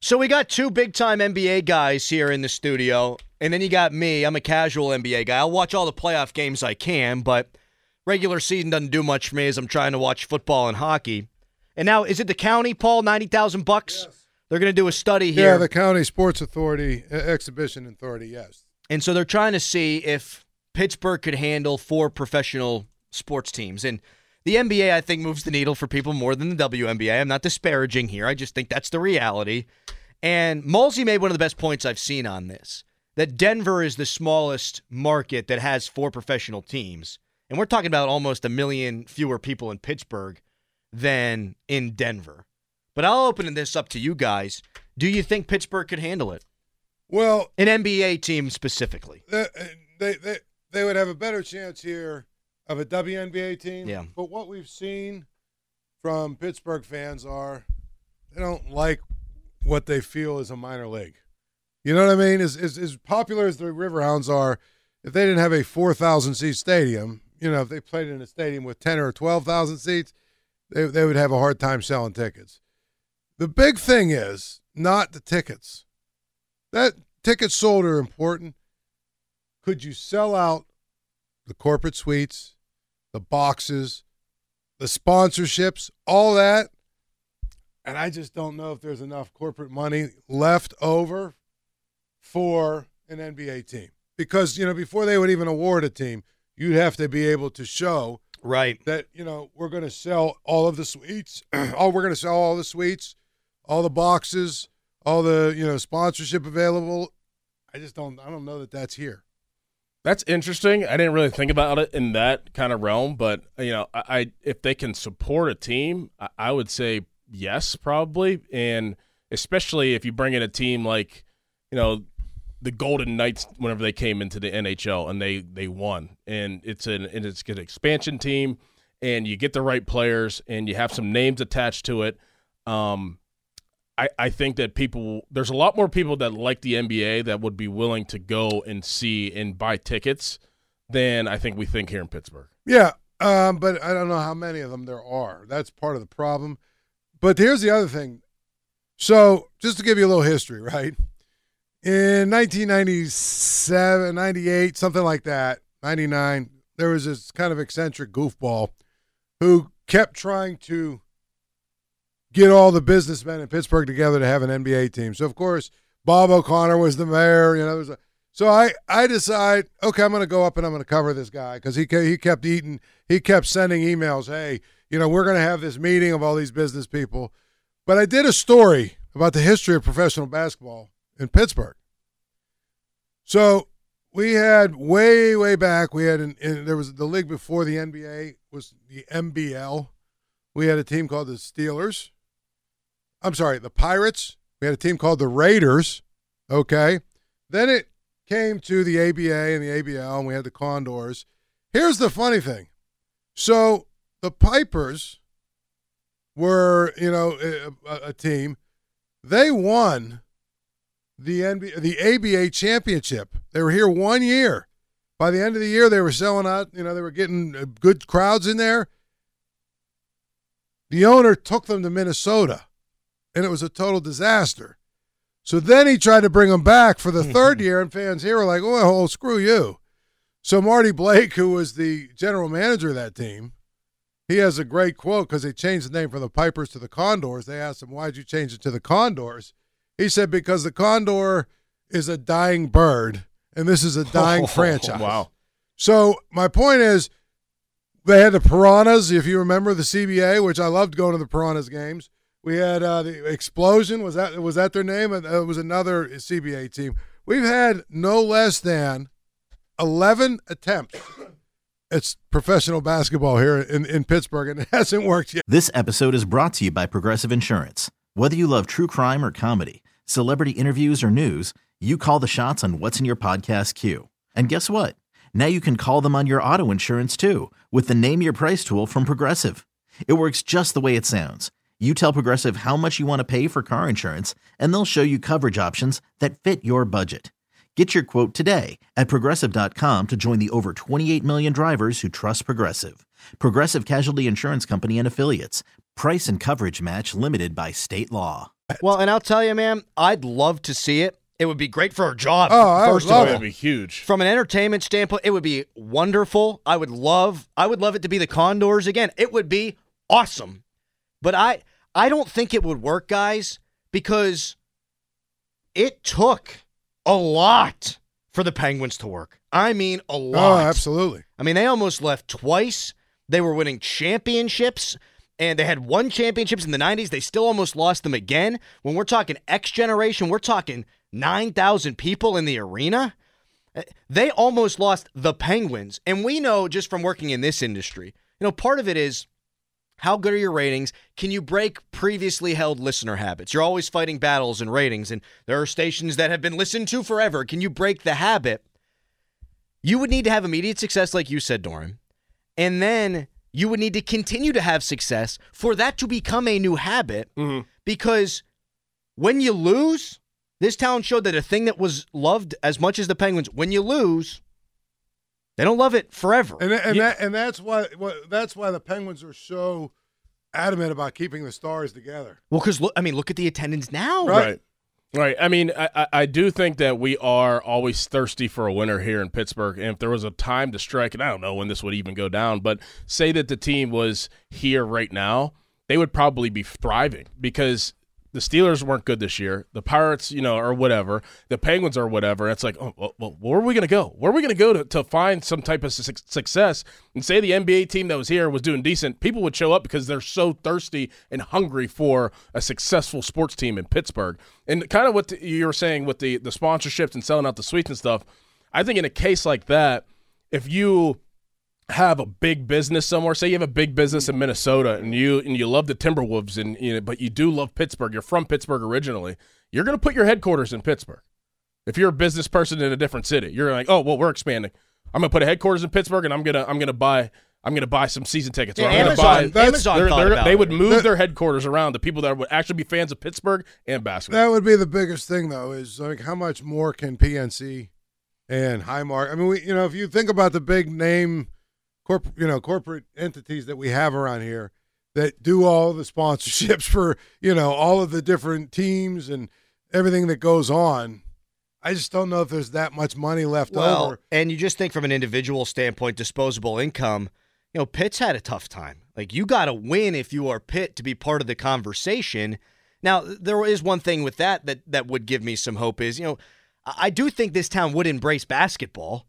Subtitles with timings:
[0.00, 3.68] So we got two big time NBA guys here in the studio, and then you
[3.68, 4.24] got me.
[4.24, 5.38] I'm a casual NBA guy.
[5.38, 7.48] I'll watch all the playoff games I can, but
[8.06, 11.26] regular season doesn't do much for me as I'm trying to watch football and hockey.
[11.76, 13.02] And now, is it the county, Paul?
[13.02, 14.06] Ninety thousand bucks.
[14.48, 15.52] They're going to do a study here.
[15.52, 18.28] Yeah, the county sports authority, uh, exhibition authority.
[18.28, 18.64] Yes.
[18.88, 23.84] And so they're trying to see if Pittsburgh could handle four professional sports teams.
[23.84, 24.00] And
[24.48, 27.20] the NBA, I think, moves the needle for people more than the WNBA.
[27.20, 28.26] I'm not disparaging here.
[28.26, 29.66] I just think that's the reality.
[30.22, 32.82] And Mulsey made one of the best points I've seen on this
[33.16, 37.18] that Denver is the smallest market that has four professional teams.
[37.50, 40.40] And we're talking about almost a million fewer people in Pittsburgh
[40.94, 42.46] than in Denver.
[42.94, 44.62] But I'll open this up to you guys.
[44.96, 46.44] Do you think Pittsburgh could handle it?
[47.10, 49.24] Well, An NBA team specifically.
[49.28, 49.46] they,
[49.98, 50.36] they they
[50.70, 52.24] they would have a better chance here
[52.68, 53.88] of a WNBA team.
[53.88, 54.04] Yeah.
[54.14, 55.26] But what we've seen
[56.02, 57.64] from Pittsburgh fans are
[58.34, 59.00] they don't like
[59.62, 61.16] what they feel is a minor league.
[61.84, 62.40] You know what I mean?
[62.40, 64.58] As as, as popular as the Riverhounds are,
[65.02, 68.20] if they didn't have a four thousand seat stadium, you know, if they played in
[68.20, 70.12] a stadium with ten or twelve thousand seats,
[70.70, 72.60] they they would have a hard time selling tickets.
[73.38, 75.84] The big thing is not the tickets.
[76.72, 78.54] That tickets sold are important.
[79.62, 80.66] Could you sell out
[81.46, 82.54] the corporate suites,
[83.12, 84.04] the boxes,
[84.78, 86.70] the sponsorships, all that?
[87.84, 91.34] And I just don't know if there's enough corporate money left over
[92.20, 93.88] for an NBA team.
[94.16, 96.22] Because, you know, before they would even award a team,
[96.56, 98.84] you'd have to be able to show Right.
[98.84, 101.42] that, you know, we're going to sell all of the suites.
[101.52, 103.14] oh, we're going to sell all the suites,
[103.64, 104.68] all the boxes,
[105.06, 107.12] all the, you know, sponsorship available.
[107.72, 109.24] I just don't I don't know that that's here.
[110.08, 110.86] That's interesting.
[110.86, 114.02] I didn't really think about it in that kind of realm, but you know, I,
[114.08, 118.96] I if they can support a team, I, I would say yes, probably, and
[119.30, 121.26] especially if you bring in a team like,
[121.70, 122.04] you know,
[122.62, 126.86] the Golden Knights whenever they came into the NHL and they they won, and it's
[126.86, 128.56] an and it's an expansion team,
[129.02, 132.16] and you get the right players and you have some names attached to it.
[132.66, 133.17] Um,
[133.98, 137.40] I, I think that people there's a lot more people that like the NBA that
[137.40, 140.38] would be willing to go and see and buy tickets
[140.88, 142.46] than I think we think here in Pittsburgh.
[142.64, 145.44] Yeah, um, but I don't know how many of them there are.
[145.48, 146.58] That's part of the problem.
[147.20, 148.22] But here's the other thing.
[148.96, 150.94] So, just to give you a little history, right?
[151.82, 158.70] In 1997, 98, something like that, 99, there was this kind of eccentric goofball
[159.40, 161.00] who kept trying to
[162.32, 165.14] get all the businessmen in Pittsburgh together to have an NBA team.
[165.14, 165.70] So, of course,
[166.04, 167.56] Bob O'Connor was the mayor.
[167.56, 167.98] You know, a,
[168.32, 171.12] so I I decide, okay, I'm going to go up and I'm going to cover
[171.12, 174.26] this guy because he he kept eating, he kept sending emails.
[174.26, 177.32] Hey, you know, we're going to have this meeting of all these business people.
[177.86, 181.74] But I did a story about the history of professional basketball in Pittsburgh.
[183.24, 183.68] So
[184.12, 185.92] we had way way back.
[185.92, 189.88] We had an, in, there was the league before the NBA was the NBL.
[190.54, 192.10] We had a team called the Steelers.
[193.22, 194.36] I'm sorry, the Pirates.
[194.60, 196.02] We had a team called the Raiders.
[196.50, 197.00] Okay.
[197.50, 197.88] Then it
[198.28, 201.26] came to the ABA and the ABL, and we had the Condors.
[201.72, 202.68] Here's the funny thing.
[203.34, 203.86] So
[204.22, 205.20] the Pipers
[206.36, 207.38] were, you know,
[207.86, 208.56] a, a team.
[209.24, 210.22] They won
[211.18, 213.36] the NBA, the ABA championship.
[213.52, 214.68] They were here one year.
[215.18, 216.68] By the end of the year, they were selling out.
[216.72, 218.88] You know, they were getting uh, good crowds in there.
[220.90, 222.66] The owner took them to Minnesota,
[223.38, 224.78] and it was a total disaster.
[225.44, 228.38] So then he tried to bring them back for the third year, and fans here
[228.38, 229.78] were like, "Oh, screw you."
[230.42, 233.52] So Marty Blake, who was the general manager of that team,
[234.26, 236.88] he has a great quote because they changed the name from the Pipers to the
[236.88, 237.46] Condors.
[237.46, 239.54] They asked him, "Why'd you change it to the Condors?"
[239.96, 241.46] He said, "Because the Condor
[241.90, 243.24] is a dying bird,
[243.54, 245.30] and this is a dying oh, franchise." Wow.
[245.76, 247.08] So my point is,
[248.04, 251.26] they had the Piranhas, if you remember the CBA, which I loved going to the
[251.28, 252.10] Piranhas games.
[252.48, 254.02] We had uh, the Explosion.
[254.02, 255.12] Was that was that their name?
[255.12, 256.94] It was another CBA team.
[257.26, 259.10] We've had no less than
[259.78, 260.98] eleven attempts.
[261.90, 265.44] It's professional basketball here in, in Pittsburgh, and it hasn't worked yet.
[265.46, 267.90] This episode is brought to you by Progressive Insurance.
[268.14, 272.64] Whether you love true crime or comedy, celebrity interviews or news, you call the shots
[272.64, 274.08] on what's in your podcast queue.
[274.34, 274.96] And guess what?
[275.34, 278.64] Now you can call them on your auto insurance too with the Name Your Price
[278.64, 279.66] tool from Progressive.
[280.06, 281.50] It works just the way it sounds.
[281.80, 285.02] You tell Progressive how much you want to pay for car insurance, and they'll show
[285.02, 287.30] you coverage options that fit your budget.
[287.76, 292.44] Get your quote today at progressive.com to join the over 28 million drivers who trust
[292.46, 293.06] Progressive.
[293.38, 295.62] Progressive Casualty Insurance Company and Affiliates.
[295.94, 298.50] Price and coverage match limited by state law.
[298.82, 301.16] Well, and I'll tell you, man, I'd love to see it.
[301.38, 302.50] It would be great for our job.
[302.52, 303.24] Oh, I would first of love all.
[303.24, 303.26] it.
[303.28, 304.02] That'd be huge.
[304.02, 306.60] From an entertainment standpoint, it would be wonderful.
[306.66, 309.10] I would love I would love it to be the Condors again.
[309.16, 309.76] It would be
[310.10, 310.64] awesome.
[311.22, 311.62] But I
[311.94, 313.58] I don't think it would work, guys,
[313.92, 314.56] because
[315.74, 316.58] it took
[317.06, 317.98] a lot
[318.30, 319.40] for the Penguins to work.
[319.52, 320.56] I mean a lot.
[320.56, 321.24] Oh, absolutely.
[321.38, 322.92] I mean, they almost left twice.
[323.28, 324.96] They were winning championships,
[325.38, 327.10] and they had won championships in the 90s.
[327.10, 328.58] They still almost lost them again.
[328.82, 333.14] When we're talking X generation, we're talking 9,000 people in the arena.
[333.74, 336.00] Uh, They almost lost the Penguins.
[336.06, 339.26] And we know just from working in this industry, you know, part of it is
[339.98, 340.92] how good are your ratings?
[341.16, 343.52] Can you break previously held listener habits?
[343.54, 347.02] You're always fighting battles and ratings, and there are stations that have been listened to
[347.02, 347.44] forever.
[347.44, 348.64] Can you break the habit?
[349.82, 351.98] You would need to have immediate success, like you said, Dorin.
[352.56, 356.58] And then you would need to continue to have success for that to become a
[356.58, 357.64] new habit Mhm.
[357.84, 358.42] because
[359.14, 360.20] when you lose,
[360.60, 363.72] this town showed that a thing that was loved as much as the Penguins, when
[363.72, 364.40] you lose,
[365.58, 366.56] they don't love it forever.
[366.60, 369.92] And and You- that, and that's why what, that's why the Penguins are so
[370.54, 372.38] adamant about keeping the stars together.
[372.48, 374.26] well, because look, I mean, look at the attendance now.
[374.26, 374.46] Right.
[374.46, 374.60] Right.
[375.14, 375.36] Right.
[375.40, 378.98] I mean, I, I- I do think that we are always thirsty for a winner
[379.00, 379.78] here in Pittsburgh.
[379.78, 381.94] And if there was a time to strike, and I don't know when this would
[381.94, 385.54] even go down, but say that the team was here right now,
[385.88, 387.94] they would probably be thriving because
[388.38, 389.66] the Steelers weren't good this year.
[389.72, 391.22] The Pirates, you know, or whatever.
[391.48, 392.48] The Penguins are whatever.
[392.48, 394.14] It's like, oh, well, where are we going to go?
[394.16, 396.84] Where are we going to go to to find some type of su- success?
[397.14, 399.82] And say the NBA team that was here was doing decent, people would show up
[399.82, 404.38] because they're so thirsty and hungry for a successful sports team in Pittsburgh.
[404.66, 407.56] And kind of what the, you were saying with the the sponsorships and selling out
[407.56, 408.24] the suites and stuff.
[408.72, 410.06] I think in a case like that,
[410.52, 411.18] if you
[411.90, 413.34] have a big business somewhere.
[413.34, 416.58] Say you have a big business in Minnesota and you and you love the Timberwolves
[416.58, 418.12] and you know, but you do love Pittsburgh.
[418.12, 419.36] You're from Pittsburgh originally.
[419.72, 421.20] You're going to put your headquarters in Pittsburgh.
[421.86, 424.70] If you're a business person in a different city, you're like, "Oh, well, we're expanding.
[425.14, 426.92] I'm going to put a headquarters in Pittsburgh and I'm going to I'm going to
[426.92, 427.30] buy
[427.64, 428.78] I'm going to buy some season tickets.
[428.78, 431.92] or Yeah, I'm Amazon, buy Amazon they're- they're- they would move That- their headquarters around
[431.92, 434.40] the people that would actually be fans of Pittsburgh and basketball.
[434.42, 437.88] That would be the biggest thing, though, is like how much more can PNC
[438.48, 439.32] and Highmark?
[439.32, 441.48] I mean, we you know if you think about the big name,
[442.08, 444.72] corp you know corporate entities that we have around here
[445.14, 449.48] that do all the sponsorships for you know all of the different teams and
[449.92, 451.22] everything that goes on.
[451.80, 454.20] I just don't know if there's that much money left Well, over.
[454.32, 457.30] and you just think from an individual standpoint, disposable income,
[457.72, 459.02] you know, Pitt's had a tough time.
[459.16, 462.58] Like, you got to win if you are Pitt to be part of the conversation.
[463.00, 466.18] Now, there is one thing with that that, that would give me some hope is,
[466.18, 466.38] you know,
[466.84, 469.27] I do think this town would embrace basketball,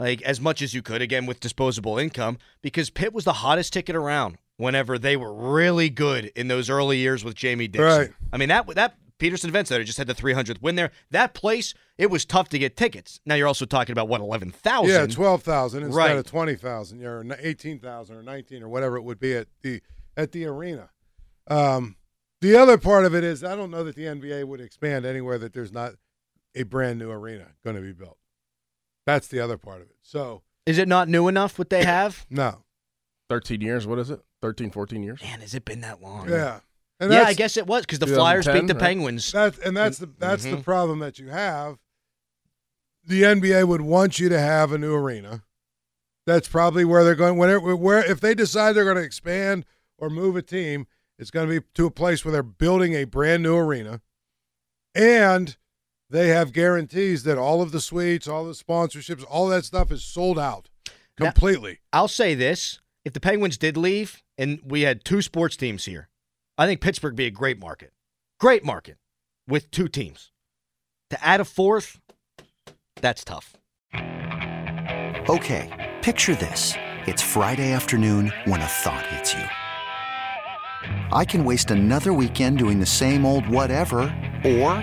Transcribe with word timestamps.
like 0.00 0.22
as 0.22 0.40
much 0.40 0.62
as 0.62 0.74
you 0.74 0.82
could, 0.82 1.02
again, 1.02 1.26
with 1.26 1.38
disposable 1.40 1.98
income, 1.98 2.38
because 2.62 2.90
Pitt 2.90 3.12
was 3.12 3.24
the 3.24 3.34
hottest 3.34 3.72
ticket 3.72 3.94
around 3.94 4.38
whenever 4.56 4.98
they 4.98 5.16
were 5.16 5.32
really 5.32 5.88
good 5.90 6.32
in 6.34 6.48
those 6.48 6.68
early 6.68 6.98
years 6.98 7.22
with 7.22 7.34
Jamie 7.34 7.68
Dixon. 7.68 7.86
Right. 7.86 8.10
I 8.32 8.36
mean, 8.38 8.48
that 8.48 8.66
that 8.74 8.94
Petersen 9.18 9.50
Event 9.50 9.68
Center 9.68 9.84
just 9.84 9.98
had 9.98 10.06
the 10.06 10.14
300th 10.14 10.62
win 10.62 10.76
there. 10.76 10.90
That 11.10 11.34
place, 11.34 11.74
it 11.98 12.10
was 12.10 12.24
tough 12.24 12.48
to 12.48 12.58
get 12.58 12.76
tickets. 12.76 13.20
Now 13.26 13.34
you're 13.34 13.46
also 13.46 13.66
talking 13.66 13.92
about 13.92 14.08
what 14.08 14.22
11,000. 14.22 14.88
Yeah, 14.90 15.06
twelve 15.06 15.42
thousand 15.42 15.82
instead 15.84 15.96
Right. 15.98 16.16
of 16.16 16.24
twenty 16.26 16.54
thousand, 16.56 17.04
or 17.04 17.24
eighteen 17.38 17.78
thousand, 17.78 18.16
or 18.16 18.22
nineteen, 18.22 18.62
or 18.62 18.68
whatever 18.68 18.96
it 18.96 19.02
would 19.02 19.20
be 19.20 19.34
at 19.34 19.48
the 19.62 19.82
at 20.16 20.32
the 20.32 20.46
arena. 20.46 20.88
Um, 21.48 21.96
the 22.40 22.56
other 22.56 22.78
part 22.78 23.04
of 23.04 23.14
it 23.14 23.22
is 23.24 23.44
I 23.44 23.54
don't 23.54 23.70
know 23.70 23.84
that 23.84 23.96
the 23.96 24.04
NBA 24.04 24.44
would 24.46 24.60
expand 24.62 25.04
anywhere 25.04 25.36
that 25.38 25.52
there's 25.52 25.72
not 25.72 25.92
a 26.54 26.62
brand 26.62 26.98
new 26.98 27.10
arena 27.10 27.48
going 27.62 27.76
to 27.76 27.82
be 27.82 27.92
built. 27.92 28.16
That's 29.06 29.26
the 29.28 29.40
other 29.40 29.56
part 29.58 29.80
of 29.82 29.88
it. 29.88 29.96
So 30.02 30.42
Is 30.66 30.78
it 30.78 30.88
not 30.88 31.08
new 31.08 31.28
enough 31.28 31.58
what 31.58 31.70
they 31.70 31.84
have? 31.84 32.26
no, 32.30 32.64
13 33.28 33.60
years, 33.60 33.86
what 33.86 33.98
is 33.98 34.10
it? 34.10 34.20
13, 34.42 34.70
14 34.70 35.02
years? 35.02 35.20
Man, 35.22 35.40
has 35.40 35.54
it 35.54 35.64
been 35.64 35.80
that 35.82 36.00
long? 36.02 36.28
yeah, 36.28 36.60
and 36.98 37.12
yeah, 37.12 37.24
I 37.24 37.32
guess 37.34 37.56
it 37.56 37.66
was 37.66 37.82
because 37.82 37.98
the 37.98 38.06
Flyers 38.06 38.46
beat 38.46 38.66
the 38.66 38.74
right? 38.74 38.80
Penguins. 38.80 39.32
That's 39.32 39.58
and 39.58 39.76
that's 39.76 39.98
the 39.98 40.10
that's 40.18 40.44
the 40.44 40.56
Mhm. 40.56 40.62
problem 40.64 40.98
that 41.00 41.18
you 41.18 41.28
have. 41.28 41.78
The 43.04 43.22
NBA 43.24 43.66
would 43.66 43.80
want 43.80 44.18
you 44.18 44.28
to 44.28 44.38
have 44.38 44.72
a 44.72 44.78
new 44.78 44.94
arena. 44.94 45.42
That's 46.26 46.48
probably 46.48 46.84
where 46.84 47.02
they're 47.02 47.14
going. 47.14 47.38
Whenever, 47.38 47.74
where 47.74 48.04
if 48.08 48.20
they 48.20 48.34
decide 48.34 48.72
they're 48.74 48.84
going 48.84 48.96
to 48.98 49.02
expand 49.02 49.64
or 49.98 50.10
move 50.10 50.36
a 50.36 50.42
team, 50.42 50.86
it's 51.18 51.30
going 51.30 51.48
to 51.48 51.60
be 51.60 51.66
to 51.74 51.86
a 51.86 51.90
place 51.90 52.24
where 52.24 52.32
they're 52.32 52.42
building 52.42 52.92
a 52.94 53.04
brand 53.04 53.42
new 53.42 53.56
arena, 53.56 54.00
and 54.94 55.56
they 56.10 56.28
have 56.28 56.52
guarantees 56.52 57.22
that 57.22 57.38
all 57.38 57.62
of 57.62 57.72
the 57.72 57.80
suites, 57.80 58.26
all 58.28 58.44
the 58.44 58.52
sponsorships, 58.52 59.24
all 59.28 59.46
that 59.48 59.64
stuff 59.64 59.90
is 59.92 60.02
sold 60.04 60.38
out 60.38 60.68
Now- 61.18 61.26
completely. 61.30 61.78
I'll 61.92 62.08
say 62.08 62.34
this: 62.34 62.80
if 63.04 63.12
the 63.12 63.20
Penguins 63.20 63.56
did 63.56 63.76
leave 63.76 64.22
and 64.36 64.60
we 64.64 64.82
had 64.82 65.04
two 65.04 65.22
sports 65.22 65.56
teams 65.56 65.84
here, 65.84 66.08
I 66.58 66.66
think 66.66 66.80
Pittsburgh 66.80 67.12
would 67.12 67.16
be 67.16 67.26
a 67.26 67.30
great 67.30 67.58
market. 67.58 67.92
Great 68.38 68.64
market 68.64 68.98
with 69.46 69.70
two 69.70 69.88
teams. 69.88 70.30
To 71.10 71.24
add 71.24 71.40
a 71.40 71.44
fourth, 71.44 72.00
that's 73.00 73.24
tough. 73.24 73.56
Okay, 75.28 75.96
picture 76.02 76.34
this. 76.34 76.74
It's 77.06 77.22
Friday 77.22 77.72
afternoon 77.72 78.32
when 78.44 78.60
a 78.60 78.66
thought 78.66 79.06
hits 79.06 79.34
you. 79.34 79.44
I 81.12 81.24
can 81.24 81.44
waste 81.44 81.70
another 81.70 82.12
weekend 82.12 82.58
doing 82.58 82.80
the 82.80 82.86
same 82.86 83.24
old 83.26 83.46
whatever, 83.48 84.02
or 84.44 84.82